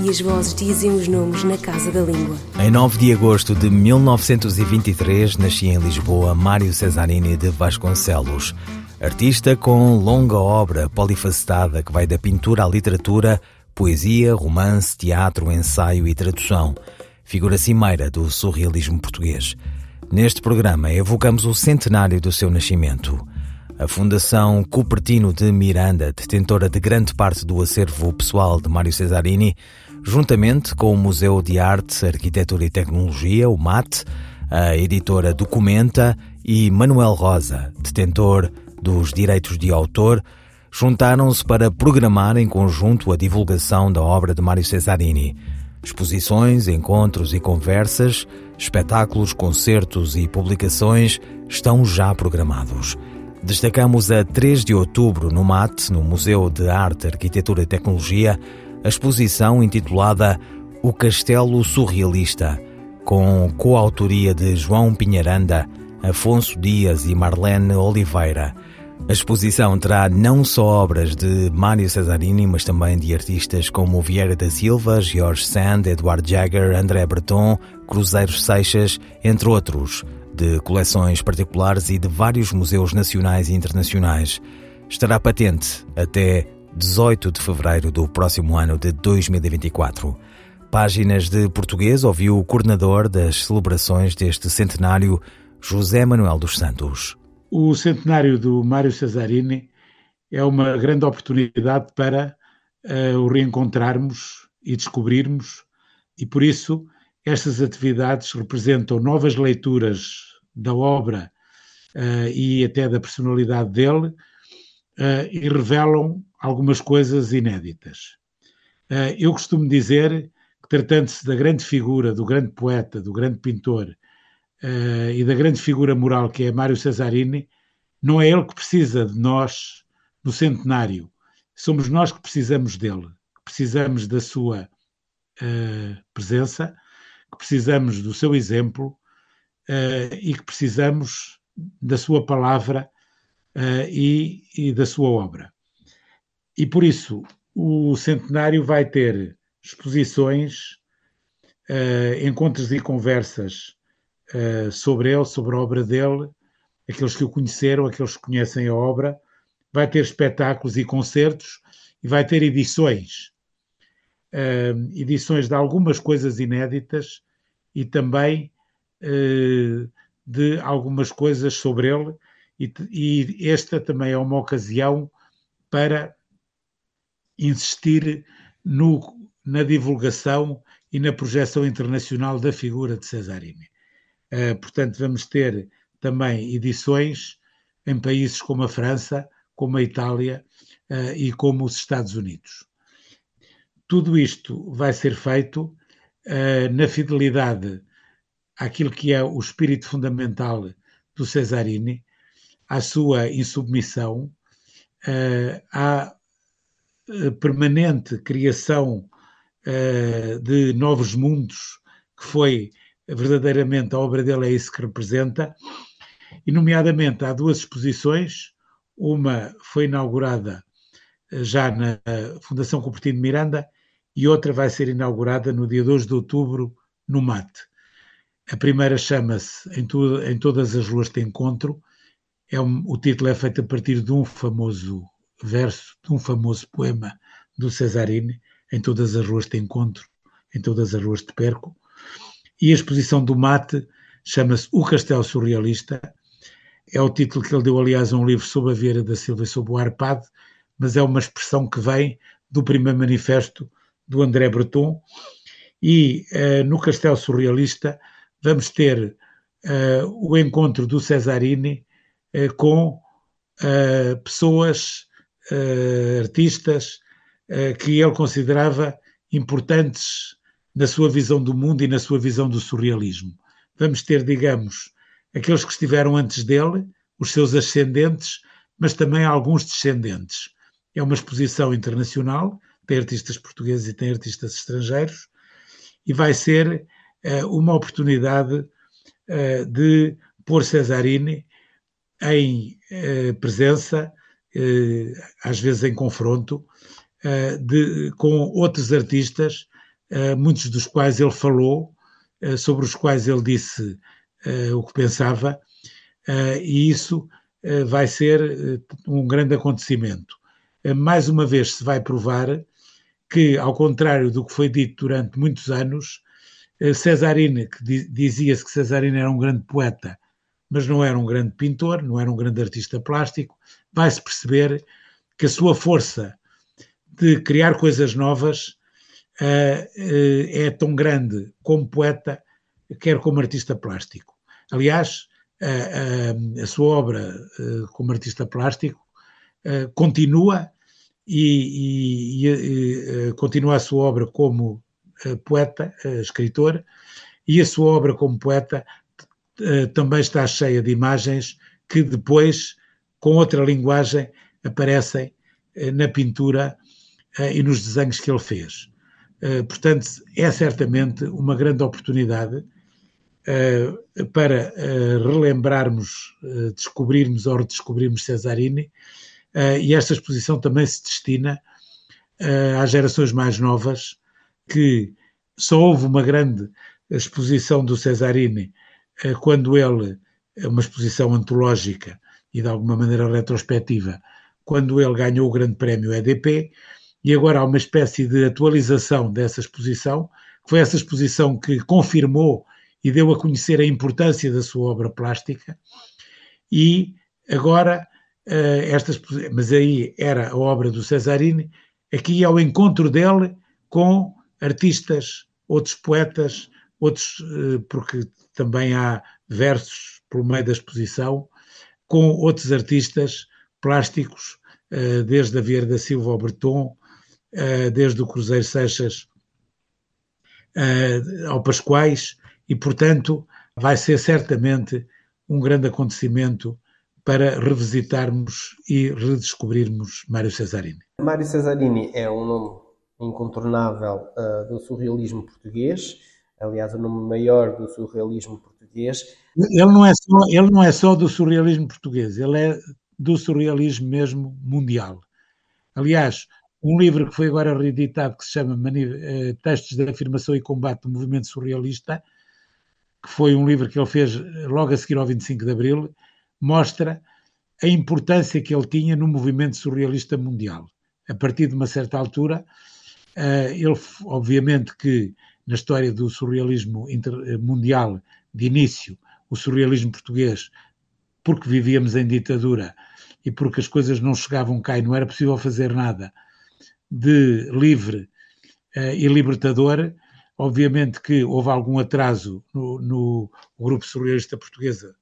[0.00, 2.36] e as vozes dizem os nomes na Casa da Língua.
[2.58, 8.54] Em 9 de agosto de 1923, nascia em Lisboa Mário Cesarini de Vasconcelos.
[9.00, 13.40] Artista com longa obra polifacetada que vai da pintura à literatura,
[13.74, 16.74] poesia, romance, teatro, ensaio e tradução.
[17.24, 19.54] Figura cimeira do surrealismo português.
[20.10, 23.26] Neste programa evocamos o centenário do seu nascimento.
[23.78, 29.56] A Fundação Cupertino de Miranda, detentora de grande parte do acervo pessoal de Mário Cesarini,
[30.04, 34.04] juntamente com o Museu de Arte, Arquitetura e Tecnologia, o MAT,
[34.50, 40.22] a editora Documenta e Manuel Rosa, detentor dos direitos de autor,
[40.70, 45.36] juntaram-se para programar em conjunto a divulgação da obra de Mário Cesarini.
[45.82, 52.96] Exposições, encontros e conversas, espetáculos, concertos e publicações estão já programados.
[53.42, 58.38] Destacamos a 3 de outubro no MAT, no Museu de Arte, Arquitetura e Tecnologia,
[58.84, 60.38] a exposição intitulada
[60.80, 62.62] O Castelo Surrealista,
[63.04, 65.68] com coautoria de João Pinharanda,
[66.04, 68.54] Afonso Dias e Marlene Oliveira.
[69.08, 74.36] A exposição terá não só obras de Mário Cesarini, mas também de artistas como Vieira
[74.36, 80.04] da Silva, George Sand, Edward Jagger, André Breton, Cruzeiros Seixas, entre outros,
[80.34, 84.40] de coleções particulares e de vários museus nacionais e internacionais.
[84.88, 90.16] Estará patente até 18 de fevereiro do próximo ano de 2024.
[90.70, 95.20] Páginas de português ouviu o coordenador das celebrações deste centenário,
[95.60, 97.16] José Manuel dos Santos.
[97.50, 99.68] O centenário do Mário Cesarini
[100.30, 102.34] é uma grande oportunidade para
[102.86, 105.64] uh, o reencontrarmos e descobrirmos,
[106.18, 106.86] e por isso
[107.24, 111.30] estas atividades representam novas leituras da obra
[111.94, 118.16] uh, e até da personalidade dele uh, e revelam algumas coisas inéditas.
[118.90, 120.30] Uh, eu costumo dizer
[120.62, 123.96] que, tratando-se da grande figura, do grande poeta, do grande pintor
[125.12, 127.48] e da grande figura moral que é Mário Cesarini,
[128.00, 129.82] não é ele que precisa de nós
[130.22, 131.10] no centenário,
[131.52, 133.08] somos nós que precisamos dele,
[133.44, 134.68] precisamos da sua
[136.14, 136.76] presença,
[137.32, 138.96] que precisamos do seu exemplo
[139.68, 141.40] uh, e que precisamos
[141.80, 142.88] da sua palavra
[143.56, 145.52] uh, e, e, da sua obra.
[146.56, 147.22] E por isso
[147.54, 150.76] o centenário vai ter exposições,
[151.70, 153.76] uh, encontros e conversas
[154.70, 156.30] sobre ele, sobre a obra dele,
[156.88, 159.20] aqueles que o conheceram, aqueles que conhecem a obra,
[159.70, 161.60] vai ter espetáculos e concertos
[162.02, 163.30] e vai ter edições.
[164.32, 167.22] Uh, edições de algumas coisas inéditas
[167.74, 168.50] e também
[169.02, 169.90] uh,
[170.26, 172.14] de algumas coisas sobre ele,
[172.58, 175.10] e, e, esta também é uma ocasião
[175.68, 176.14] para
[177.38, 178.24] insistir
[178.64, 179.00] no,
[179.44, 183.68] na divulgação e na projeção internacional da figura de Cesarini.
[184.32, 185.68] Uh, portanto, vamos ter
[186.00, 187.38] também edições
[187.86, 190.44] em países como a França, como a Itália
[190.90, 192.66] uh, e como os Estados Unidos.
[193.92, 195.64] Tudo isto vai ser feito
[196.26, 197.82] uh, na fidelidade
[198.56, 200.70] àquilo que é o espírito fundamental
[201.14, 202.02] do Cesarini,
[202.66, 204.32] à sua insubmissão,
[205.06, 206.16] uh, à
[207.10, 209.10] eh, permanente criação
[209.66, 211.78] uh, de novos mundos,
[212.18, 212.70] que foi
[213.06, 215.54] verdadeiramente a obra dele, é isso que representa,
[216.46, 218.54] e, nomeadamente, há duas exposições,
[218.96, 220.64] uma foi inaugurada
[221.30, 222.00] já na
[222.40, 223.68] Fundação Cupertino Miranda
[224.14, 226.76] e outra vai ser inaugurada no dia 2 de outubro
[227.08, 227.50] no MAT.
[228.50, 229.86] A primeira chama-se em,
[230.30, 231.82] em, Todas as Ruas de Encontro.
[232.50, 235.02] É um, o título é feito a partir de um famoso
[235.42, 237.18] verso, de um famoso poema
[237.56, 240.04] do Cesarini, Em Todas as Ruas de Encontro,
[240.54, 241.74] em Todas as Ruas de Perco.
[242.60, 243.86] E a exposição do Mate
[244.24, 246.00] chama-se O Castelo Surrealista.
[246.92, 249.44] É o título que ele deu, aliás, a um livro sobre a Vieira da Silva
[249.44, 250.26] e sobre o Arpade,
[250.78, 252.18] mas é uma expressão que vem
[252.50, 253.70] do primeiro manifesto
[254.06, 255.00] do André Breton.
[255.82, 257.98] E uh, no Castelo Surrealista
[258.42, 259.16] vamos ter
[259.66, 261.84] uh, o encontro do Cesarini
[262.36, 263.00] uh, com
[264.24, 265.06] pessoas,
[266.20, 266.98] artistas,
[267.78, 268.98] que ele considerava
[269.30, 270.34] importantes
[270.74, 273.32] na sua visão do mundo e na sua visão do surrealismo.
[273.78, 274.90] Vamos ter, digamos,
[275.34, 276.88] aqueles que estiveram antes dele,
[277.18, 278.40] os seus ascendentes,
[278.76, 280.50] mas também alguns descendentes.
[280.94, 285.28] É uma exposição internacional, tem artistas portugueses e tem artistas estrangeiros,
[286.06, 286.86] e vai ser
[287.24, 291.46] uh, uma oportunidade uh, de pôr Cesarini
[292.22, 294.12] em uh, presença,
[295.42, 296.62] às vezes em confronto,
[297.62, 299.66] de, com outros artistas,
[300.36, 301.94] muitos dos quais ele falou,
[302.58, 303.98] sobre os quais ele disse
[304.74, 305.58] o que pensava,
[306.60, 307.26] e isso
[307.86, 310.36] vai ser um grande acontecimento.
[310.94, 312.62] mais uma vez se vai provar
[313.32, 316.22] que, ao contrário do que foi dito durante muitos anos,
[316.78, 320.18] eh, Cesarini, que dizia-se que Cesarini era um grande poeta,
[320.68, 323.56] mas não era um grande pintor, não era um grande artista plástico,
[323.90, 324.84] vai-se perceber
[325.38, 326.38] que a sua força
[327.06, 328.76] de criar coisas novas
[329.40, 332.42] uh, uh, é tão grande como poeta,
[333.00, 334.34] quer como artista plástico.
[334.70, 335.26] Aliás,
[335.62, 337.34] uh, a sua obra
[337.92, 339.00] como artista plástico
[339.94, 340.72] continua
[341.32, 344.82] e, e, e uh, continua a sua obra como
[345.24, 346.84] uh, poeta, uh, escritor,
[347.48, 348.84] e a sua obra como poeta
[349.94, 351.58] também está cheia de imagens
[351.88, 352.76] que depois,
[353.20, 354.30] com outra linguagem,
[354.64, 355.34] aparecem
[355.92, 356.76] na pintura
[357.52, 358.88] e nos desenhos que ele fez.
[359.68, 360.06] portanto,
[360.36, 362.64] é certamente uma grande oportunidade
[364.32, 364.72] para
[365.22, 366.34] relembrarmos,
[366.74, 368.90] descobrirmos ou redescobrirmos Cesarini
[369.80, 371.60] e esta exposição também se destina
[372.40, 374.16] uh, às gerações mais novas,
[374.68, 375.12] que
[375.58, 376.70] só houve uma grande
[377.10, 378.72] exposição do Cesarini
[379.24, 380.18] uh, quando ele,
[380.64, 382.18] uma exposição antológica
[382.52, 384.20] e de alguma maneira retrospectiva,
[384.64, 386.70] quando ele ganhou o grande prémio EDP,
[387.24, 390.28] e agora há uma espécie de atualização dessa exposição,
[390.64, 392.64] que foi essa exposição que confirmou
[393.02, 395.78] e deu a conhecer a importância da sua obra plástica,
[396.70, 397.14] e
[397.48, 398.06] agora
[398.46, 399.20] estas,
[399.52, 401.70] mas aí era a obra do Cesarini,
[402.12, 403.56] aqui ao encontro dele
[403.88, 411.48] com artistas, outros poetas, outros, uh, porque também há versos pelo meio da exposição,
[412.06, 413.46] com outros artistas
[413.80, 414.58] plásticos,
[414.92, 416.96] uh, desde a Vieira da Silva ao Breton,
[417.92, 419.28] desde o Cruzeiro Seixas
[421.46, 423.46] ao Pascoais, e portanto
[423.76, 425.06] vai ser certamente
[425.46, 426.80] um grande acontecimento
[427.24, 430.98] para revisitarmos e redescobrirmos Mário Cesarini.
[431.20, 432.80] Mário Cesarini é um nome
[433.20, 436.18] incontornável uh, do surrealismo português,
[436.60, 439.36] aliás, o nome maior do surrealismo português.
[439.56, 442.78] Ele não, é só, ele não é só do surrealismo português, ele é
[443.18, 445.20] do surrealismo mesmo mundial.
[445.94, 446.46] Aliás,
[446.82, 451.02] um livro que foi agora reeditado que se chama uh, Textos de Afirmação e Combate
[451.02, 452.20] do Movimento Surrealista,
[453.22, 454.34] que foi um livro que ele fez
[454.66, 456.12] logo a seguir ao 25 de Abril,
[456.62, 457.20] mostra
[457.82, 460.86] a importância que ele tinha no movimento surrealista mundial.
[461.28, 462.64] A partir de uma certa altura,
[463.34, 465.34] eh, ele, obviamente, que
[465.66, 467.06] na história do surrealismo
[467.60, 468.22] mundial
[468.54, 469.18] de início,
[469.50, 470.70] o surrealismo português,
[471.42, 472.94] porque vivíamos em ditadura
[473.44, 476.32] e porque as coisas não chegavam cá e não era possível fazer nada
[477.10, 478.28] de livre
[478.96, 480.14] uh, e libertador,
[480.56, 485.16] obviamente que houve algum atraso no, no grupo surrealista portuguesa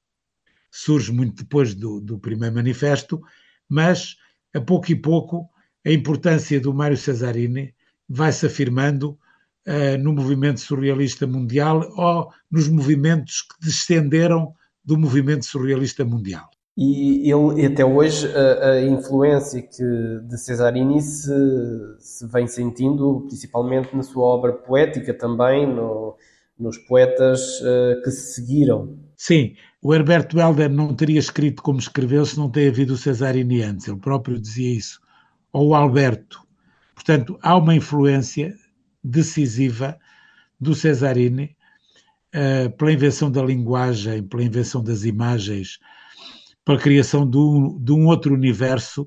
[0.70, 3.20] surge muito depois do, do primeiro manifesto,
[3.68, 4.16] mas
[4.54, 5.48] a pouco e pouco
[5.86, 7.74] a importância do Mário Cesarini
[8.08, 9.18] vai-se afirmando
[9.66, 16.48] uh, no movimento surrealista mundial ou nos movimentos que descenderam do movimento surrealista mundial.
[16.76, 19.84] E ele, até hoje, a, a influência que
[20.26, 21.30] de Cesarini se,
[21.98, 26.16] se, vem sentindo, principalmente na sua obra poética também, no,
[26.58, 28.98] nos poetas uh, que se seguiram.
[29.22, 33.60] Sim, o Herberto Helder não teria escrito como escreveu se não tem havido o Cesarini
[33.60, 34.98] antes, ele próprio dizia isso.
[35.52, 36.40] Ou o Alberto.
[36.94, 38.56] Portanto, há uma influência
[39.04, 39.98] decisiva
[40.58, 41.54] do Cesarini
[42.34, 45.78] uh, pela invenção da linguagem, pela invenção das imagens,
[46.64, 49.06] pela criação de um, de um outro universo,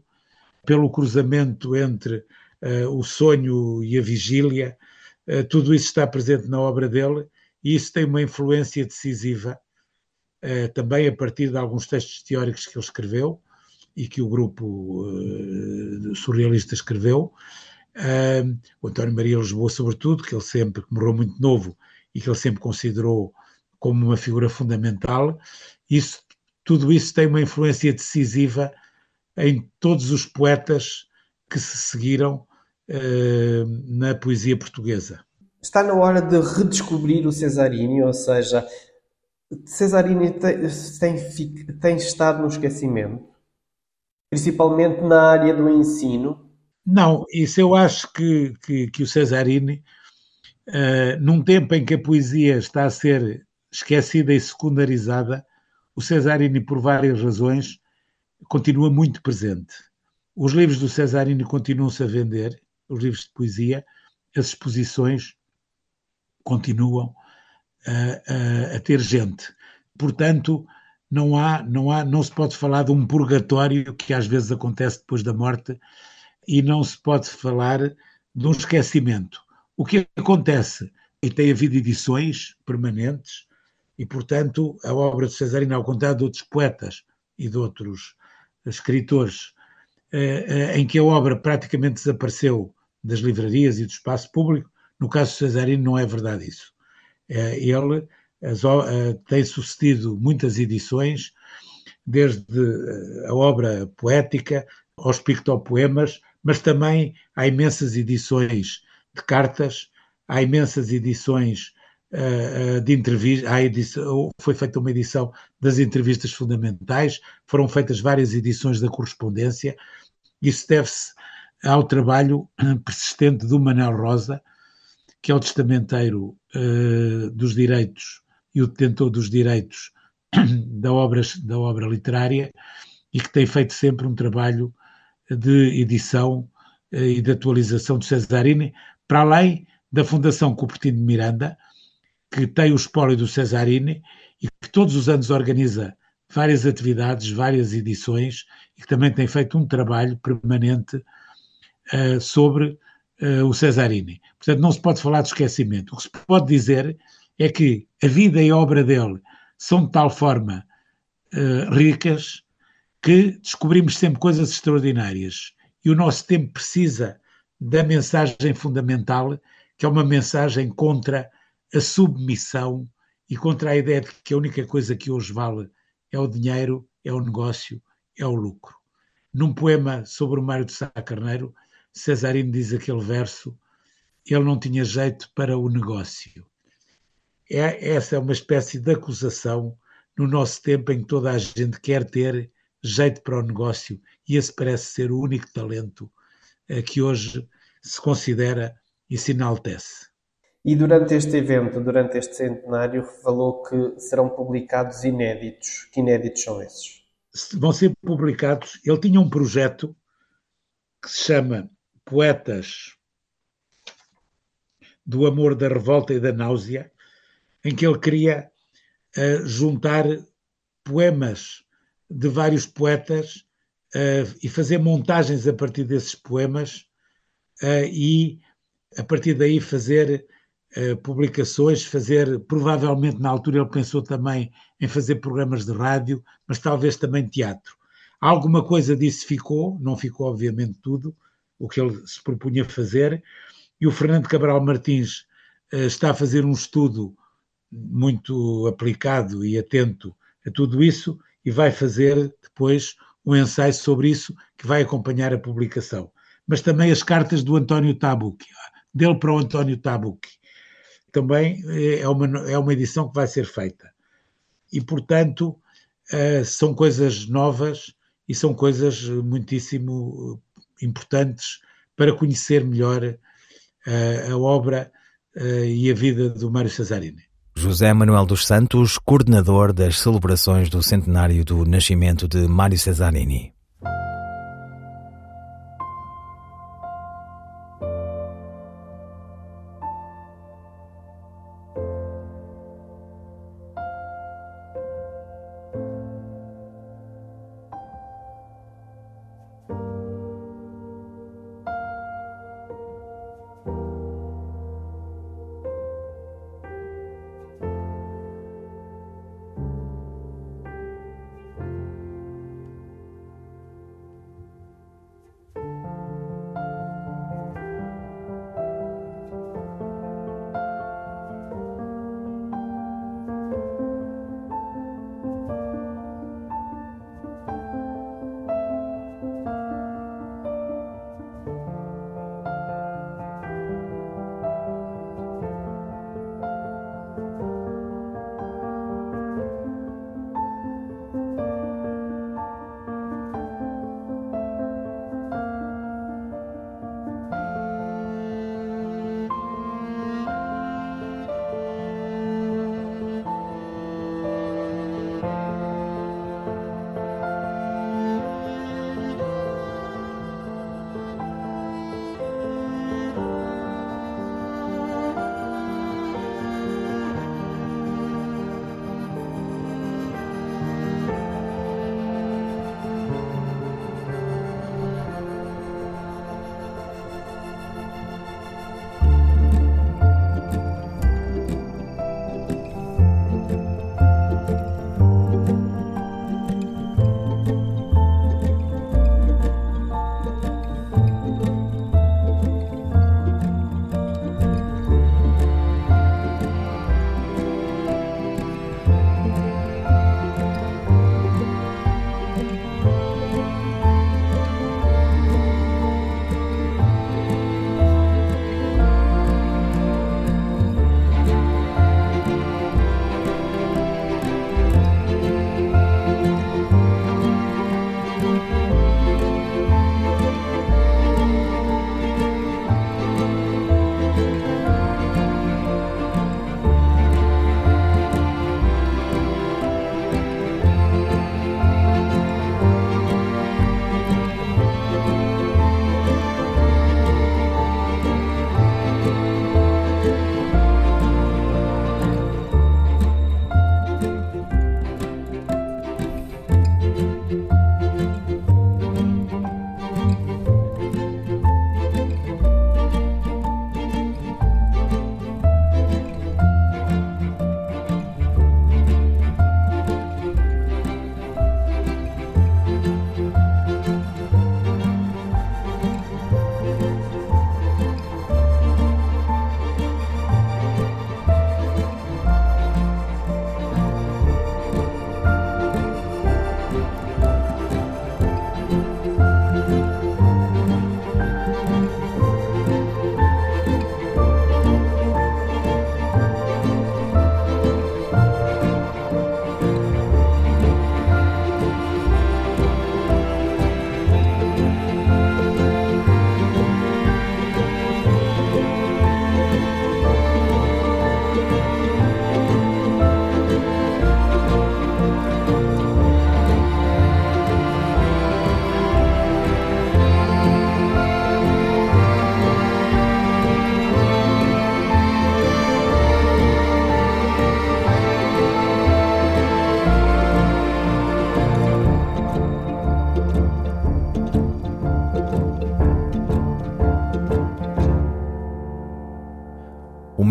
[0.63, 2.17] pelo cruzamento entre
[2.61, 4.77] uh, o sonho e a vigília.
[5.27, 7.25] Uh, tudo isso está presente na obra dele
[7.63, 9.57] e isso tem uma influência decisiva
[10.45, 13.41] eh, também a partir de alguns textos teóricos que ele escreveu
[13.95, 17.31] e que o grupo uh, surrealista escreveu.
[17.95, 21.77] Uh, o António Maria Lisboa, sobretudo, que ele sempre que morreu muito novo
[22.13, 23.33] e que ele sempre considerou
[23.79, 25.39] como uma figura fundamental.
[25.89, 26.19] Isso,
[26.61, 28.69] tudo isso tem uma influência decisiva
[29.37, 31.05] em todos os poetas
[31.49, 32.45] que se seguiram
[32.89, 35.23] uh, na poesia portuguesa.
[35.61, 38.67] Está na hora de redescobrir o Cesarini, ou seja,
[39.65, 41.15] Cesarini tem,
[41.79, 43.27] tem, estado no esquecimento,
[44.29, 46.49] principalmente na área do ensino.
[46.85, 49.83] Não, isso eu acho que, que, que o Cesarini,
[50.69, 55.45] uh, num tempo em que a poesia está a ser esquecida e secundarizada,
[55.95, 57.79] o Cesarini, por várias razões,
[58.49, 59.73] continua muito presente.
[60.35, 63.85] Os livros do Cesarini continuam-se a vender, os livros de poesia,
[64.35, 65.35] as exposições
[66.43, 67.13] continuam
[67.85, 69.53] a, a, ter gente.
[69.97, 70.65] Portanto,
[71.09, 74.99] não há, não há, não se pode falar de um purgatório que às vezes acontece
[74.99, 75.79] depois da morte
[76.47, 77.79] e não se pode falar
[78.35, 79.39] de um esquecimento.
[79.77, 83.47] O que acontece, e tem havido edições permanentes,
[83.97, 87.03] e portanto a obra de Cesarino, ao contrário de outros poetas
[87.37, 88.15] e de outros
[88.65, 89.53] escritores,
[90.11, 92.73] eh, eh, em que a obra praticamente desapareceu
[93.03, 96.72] das livrarias e do espaço público, no caso de Cesarino não é verdade isso.
[97.33, 98.07] Eh, ele
[99.27, 101.31] tem sucedido muitas edições,
[102.05, 102.45] desde
[103.27, 108.81] a obra poética aos pictopoemas, mas também há imensas edições
[109.15, 109.89] de cartas,
[110.27, 111.73] há imensas edições
[112.83, 113.49] de entrevistas,
[114.37, 119.75] foi feita uma edição das entrevistas fundamentais, foram feitas várias edições da correspondência,
[120.41, 121.13] isso deve-se
[121.63, 122.47] ao trabalho
[122.85, 124.41] persistente do Manuel Rosa,
[125.23, 128.21] que é o testamenteiro uh, dos direitos
[128.53, 129.91] e o detentor dos direitos
[130.67, 132.51] da obra, da obra literária
[133.13, 134.73] e que tem feito sempre um trabalho
[135.31, 136.49] de edição
[136.93, 138.73] uh, e de atualização do Cesarini,
[139.07, 141.57] para além da Fundação Cupertino de Miranda,
[142.29, 144.01] que tem o espólio do Cesarini
[144.41, 145.95] e que todos os anos organiza
[146.33, 148.43] várias atividades, várias edições
[148.77, 152.77] e que também tem feito um trabalho permanente uh, sobre
[153.23, 154.21] uh, o Cesarini.
[154.37, 155.93] Portanto, não se pode falar de esquecimento.
[155.93, 156.97] O que se pode dizer
[157.39, 159.21] é que a vida e a obra dele
[159.57, 160.65] são de tal forma
[161.33, 162.43] uh, ricas
[163.01, 165.53] que descobrimos sempre coisas extraordinárias.
[165.83, 167.19] E o nosso tempo precisa
[167.59, 169.39] da mensagem fundamental,
[169.77, 171.29] que é uma mensagem contra
[171.73, 172.87] a submissão
[173.29, 175.69] e contra a ideia de que a única coisa que hoje vale
[176.11, 177.81] é o dinheiro, é o negócio,
[178.17, 178.75] é o lucro.
[179.33, 181.53] Num poema sobre o Mário de Sá Carneiro,
[181.93, 183.57] Cesarino diz aquele verso:
[184.25, 186.45] ele não tinha jeito para o negócio.
[187.49, 189.77] É, essa é uma espécie de acusação
[190.17, 194.37] no nosso tempo em que toda a gente quer ter jeito para o negócio e
[194.37, 196.11] esse parece ser o único talento
[196.67, 197.47] eh, que hoje
[197.81, 198.75] se considera
[199.09, 200.07] e se enaltece.
[200.65, 205.89] E durante este evento, durante este centenário, falou que serão publicados inéditos.
[205.91, 207.03] Que inéditos são esses?
[207.53, 208.79] Vão ser publicados.
[208.85, 209.93] Ele tinha um projeto
[211.01, 211.69] que se chama
[212.05, 212.95] Poetas
[215.05, 216.91] do Amor, da Revolta e da Náusea,
[217.63, 218.49] em que ele queria
[219.17, 220.05] uh, juntar
[220.83, 221.63] poemas
[222.09, 223.45] de vários poetas
[223.95, 226.85] uh, e fazer montagens a partir desses poemas
[227.61, 228.39] uh, e
[228.97, 230.25] a partir daí fazer
[231.03, 236.97] publicações, fazer, provavelmente na altura ele pensou também em fazer programas de rádio, mas talvez
[236.97, 237.75] também teatro.
[238.19, 241.15] Alguma coisa disso ficou, não ficou obviamente tudo,
[241.59, 243.23] o que ele se propunha fazer,
[243.79, 245.25] e o Fernando Cabral Martins
[245.73, 247.15] uh, está a fazer um estudo
[247.71, 252.95] muito aplicado e atento a tudo isso e vai fazer depois
[253.25, 256.11] um ensaio sobre isso que vai acompanhar a publicação.
[256.45, 258.47] Mas também as cartas do António Tabucchi,
[258.93, 260.39] dele para o António Tabucchi,
[261.11, 263.91] também eh, é uma, é uma edição que vai ser feita.
[264.71, 265.57] E, portanto,
[266.11, 267.93] uh, são coisas novas
[268.27, 270.41] e são coisas muitíssimo
[270.83, 271.59] importantes
[271.95, 274.91] para conhecer melhor uh, a obra
[275.35, 277.23] uh, e a vida do Mário Cesarini.
[277.55, 283.53] José Manuel dos Santos, coordenador das celebrações do centenário do nascimento de Mário Cesarini.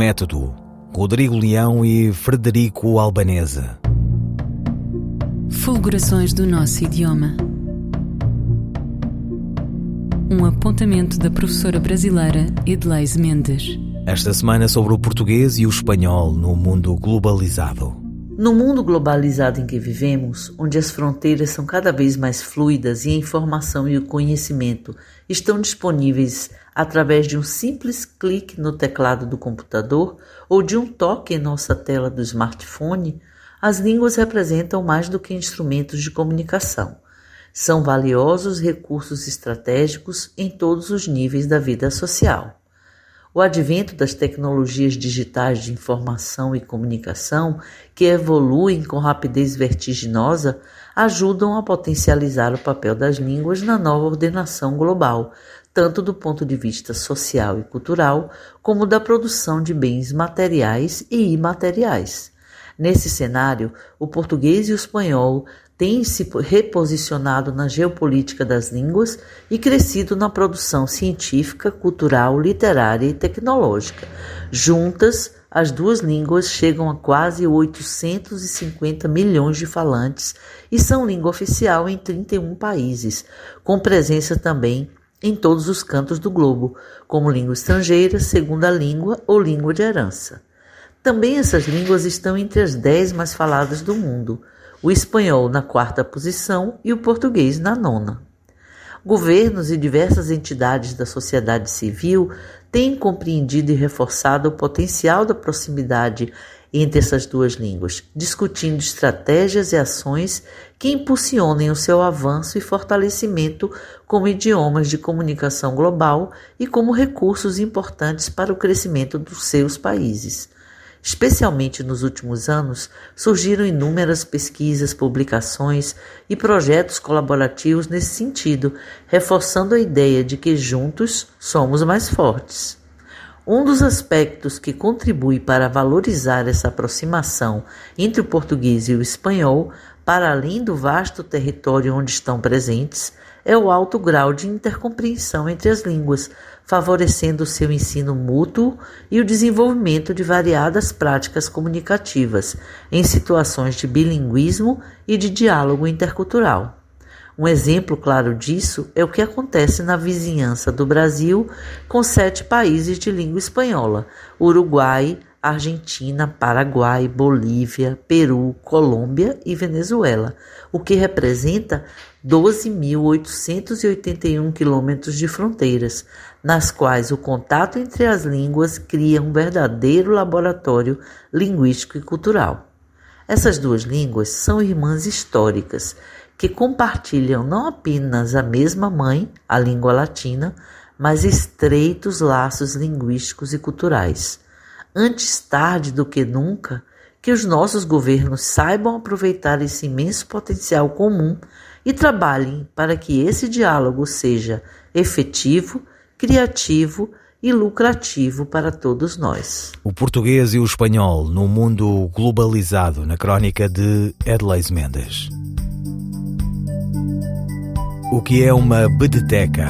[0.05, 0.53] Método,
[0.93, 3.63] Rodrigo Leão e Frederico Albanese.
[5.49, 7.37] Fulgurações do nosso idioma.
[10.29, 13.79] Um apontamento da professora brasileira Edleise Mendes.
[14.05, 18.02] Esta semana sobre o português e o espanhol no mundo globalizado.
[18.37, 23.11] No mundo globalizado em que vivemos, onde as fronteiras são cada vez mais fluidas e
[23.11, 24.97] a informação e o conhecimento
[25.29, 30.17] estão disponíveis através de um simples clique no teclado do computador
[30.49, 33.21] ou de um toque em nossa tela do smartphone,
[33.61, 36.97] as línguas representam mais do que instrumentos de comunicação.
[37.53, 42.62] São valiosos recursos estratégicos em todos os níveis da vida social.
[43.35, 47.59] O advento das tecnologias digitais de informação e comunicação,
[47.95, 50.61] que evoluem com rapidez vertiginosa,
[50.95, 55.33] ajudam a potencializar o papel das línguas na nova ordenação global,
[55.73, 61.33] tanto do ponto de vista social e cultural, como da produção de bens materiais e
[61.33, 62.33] imateriais.
[62.79, 65.47] Nesse cenário, o português e o espanhol
[65.83, 69.19] têm se reposicionado na geopolítica das línguas
[69.51, 74.07] e crescido na produção científica, cultural, literária e tecnológica.
[74.49, 80.37] Juntas, as duas línguas chegam a quase 850 milhões de falantes
[80.71, 83.25] e são língua oficial em 31 países,
[83.65, 84.89] com presença também
[85.21, 86.77] em todos os cantos do globo,
[87.09, 90.43] como língua estrangeira, segunda língua ou língua de herança.
[91.03, 94.41] Também essas línguas estão entre as dez mais faladas do mundo,
[94.83, 98.21] o espanhol na quarta posição e o português na nona.
[99.05, 102.31] Governos e diversas entidades da sociedade civil
[102.71, 106.33] têm compreendido e reforçado o potencial da proximidade
[106.73, 110.43] entre essas duas línguas, discutindo estratégias e ações
[110.79, 113.71] que impulsionem o seu avanço e fortalecimento
[114.07, 120.49] como idiomas de comunicação global e como recursos importantes para o crescimento dos seus países.
[121.03, 125.97] Especialmente nos últimos anos, surgiram inúmeras pesquisas, publicações
[126.31, 128.75] e projetos colaborativos nesse sentido,
[129.09, 132.79] reforçando a ideia de que juntos somos mais fortes.
[133.45, 137.65] Um dos aspectos que contribui para valorizar essa aproximação
[137.99, 139.73] entre o português e o espanhol,
[140.05, 143.13] para além do vasto território onde estão presentes,
[143.45, 146.31] é o alto grau de intercompreensão entre as línguas,
[146.65, 148.79] favorecendo o seu ensino mútuo
[149.11, 152.57] e o desenvolvimento de variadas práticas comunicativas
[152.91, 156.79] em situações de bilinguismo e de diálogo intercultural.
[157.39, 161.49] Um exemplo claro disso é o que acontece na vizinhança do Brasil
[161.89, 164.07] com sete países de língua espanhola:
[164.39, 170.37] Uruguai, Argentina, Paraguai, Bolívia, Peru, Colômbia e Venezuela,
[170.71, 171.85] o que representa
[172.25, 176.05] 12.881 quilômetros de fronteiras,
[176.43, 181.01] nas quais o contato entre as línguas cria um verdadeiro laboratório
[181.33, 182.69] linguístico e cultural.
[183.27, 185.97] Essas duas línguas são irmãs históricas
[186.39, 190.55] que compartilham não apenas a mesma mãe, a língua latina,
[190.99, 194.41] mas estreitos laços linguísticos e culturais.
[194.95, 196.83] Antes tarde do que nunca,
[197.21, 201.39] que os nossos governos saibam aproveitar esse imenso potencial comum
[201.85, 204.63] e trabalhem para que esse diálogo seja
[204.95, 205.83] efetivo,
[206.17, 207.11] criativo
[207.43, 209.73] e lucrativo para todos nós.
[209.83, 215.29] O português e o espanhol no mundo globalizado, na crónica de Edleis Mendes.
[218.13, 219.67] O que é uma bedeteca?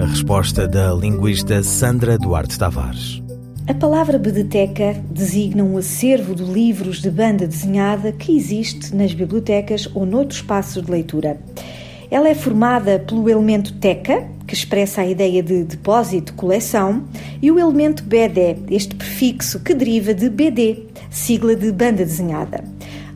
[0.00, 3.22] A resposta da linguista Sandra Duarte Tavares.
[3.64, 9.88] A palavra bedeteca designa um acervo de livros de banda desenhada que existe nas bibliotecas
[9.94, 11.40] ou noutros espaços de leitura.
[12.10, 17.04] Ela é formada pelo elemento teca, que expressa a ideia de depósito, coleção,
[17.40, 22.64] e o elemento BD, este prefixo que deriva de BD, sigla de banda desenhada.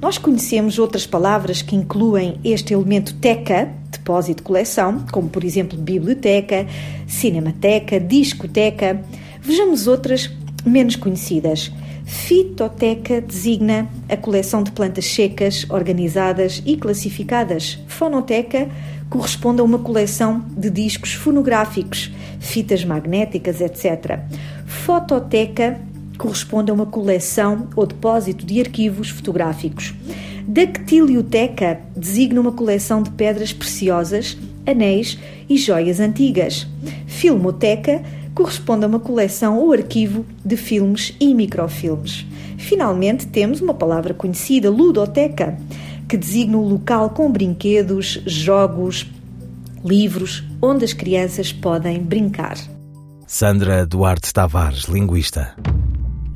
[0.01, 6.67] Nós conhecemos outras palavras que incluem este elemento teca, depósito coleção, como por exemplo biblioteca,
[7.09, 9.03] cinemateca, discoteca.
[9.47, 10.29] Vejamos outras
[10.65, 11.71] menos conhecidas.
[12.05, 17.79] Fitoteca designa a coleção de plantas secas, organizadas e classificadas.
[17.87, 18.69] Fonoteca
[19.09, 24.19] corresponde a uma coleção de discos fonográficos, fitas magnéticas, etc.
[24.67, 25.81] Fototeca
[26.19, 29.95] corresponde a uma coleção ou depósito de arquivos fotográficos.
[30.45, 35.17] Dactilioteca designa uma coleção de pedras preciosas, anéis
[35.49, 36.67] e joias antigas.
[37.07, 38.03] Filmoteca
[38.37, 42.27] corresponde a uma coleção ou arquivo de filmes e microfilmes.
[42.59, 45.59] Finalmente, temos uma palavra conhecida, ludoteca,
[46.07, 49.07] que designa um local com brinquedos, jogos,
[49.83, 52.59] livros, onde as crianças podem brincar.
[53.27, 55.55] Sandra Duarte Tavares, linguista.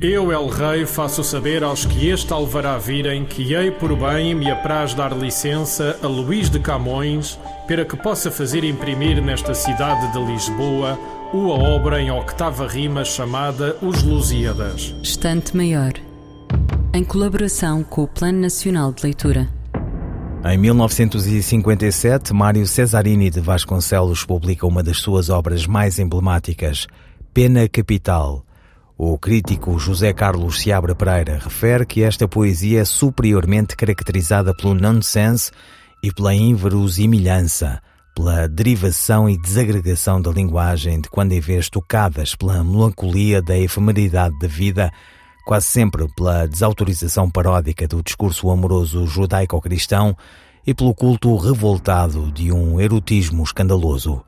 [0.01, 4.49] Eu, El Rei, faço saber aos que este alvará virem que hei por bem me
[4.49, 7.37] apraz dar licença a Luís de Camões
[7.67, 10.97] para que possa fazer imprimir nesta cidade de Lisboa
[11.33, 14.93] uma obra em octava rima chamada Os Lusíadas.
[15.01, 15.93] Estante Maior,
[16.93, 19.49] em colaboração com o Plano Nacional de Leitura.
[20.43, 26.85] Em 1957, Mário Cesarini de Vasconcelos publica uma das suas obras mais emblemáticas,
[27.33, 28.45] Pena Capital.
[28.97, 35.49] O crítico José Carlos Seabra Pereira refere que esta poesia é superiormente caracterizada pelo nonsense
[36.03, 37.81] e pela inverosimilhança,
[38.15, 44.37] pela derivação e desagregação da linguagem de quando em vez tocadas pela melancolia da efemeridade
[44.39, 44.91] da vida,
[45.45, 50.15] quase sempre pela desautorização paródica do discurso amoroso judaico-cristão
[50.65, 54.23] e pelo culto revoltado de um erotismo escandaloso.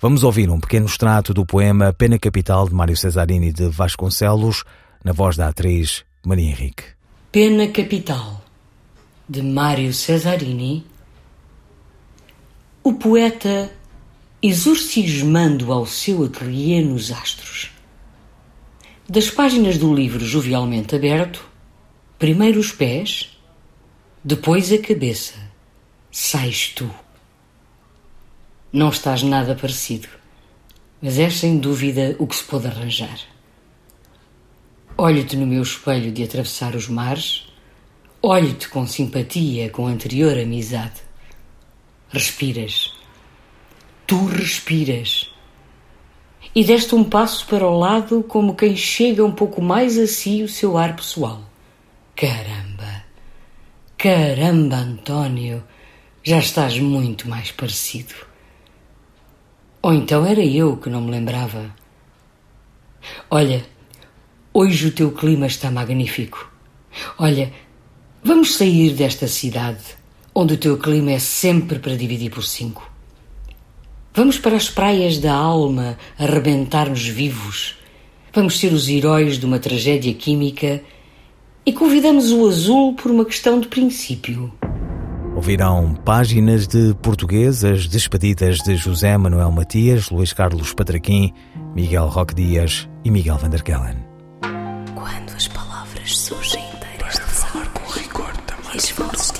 [0.00, 4.64] Vamos ouvir um pequeno extrato do poema Pena Capital de Mário Cesarini de Vasconcelos,
[5.04, 6.84] na voz da atriz Maria Henrique.
[7.30, 8.42] Pena Capital,
[9.28, 10.89] de Mário Cesarini.
[12.82, 13.70] O poeta
[14.42, 17.72] exorcismando ao seu ateliê nos astros.
[19.06, 21.46] Das páginas do livro jovialmente aberto,
[22.18, 23.38] primeiro os pés,
[24.24, 25.34] depois a cabeça,
[26.10, 26.90] sais tu.
[28.72, 30.08] Não estás nada parecido,
[31.02, 33.20] mas és sem dúvida o que se pôde arranjar.
[34.96, 37.46] Olho-te no meu espelho de atravessar os mares,
[38.22, 41.09] olho-te com simpatia, com anterior amizade.
[42.12, 42.92] Respiras.
[44.04, 45.32] Tu respiras.
[46.52, 50.42] E deste um passo para o lado como quem chega um pouco mais a si
[50.42, 51.40] o seu ar pessoal.
[52.16, 53.04] Caramba!
[53.96, 55.62] Caramba, António!
[56.24, 58.14] Já estás muito mais parecido.
[59.80, 61.72] Ou então era eu que não me lembrava.
[63.30, 63.64] Olha,
[64.52, 66.50] hoje o teu clima está magnífico.
[67.16, 67.52] Olha,
[68.24, 69.99] vamos sair desta cidade
[70.34, 72.90] onde o teu clima é sempre para dividir por cinco.
[74.14, 77.76] Vamos para as praias da alma arrebentar-nos vivos.
[78.32, 80.82] Vamos ser os heróis de uma tragédia química
[81.64, 84.52] e convidamos o azul por uma questão de princípio.
[85.34, 91.32] Ouvirão páginas de português, as despedidas de José Manuel Matias, Luís Carlos Patraquim,
[91.74, 93.96] Miguel Roque Dias e Miguel Vanderkellen.
[94.94, 99.39] Quando as palavras surgem inteiras de falar com rigor também.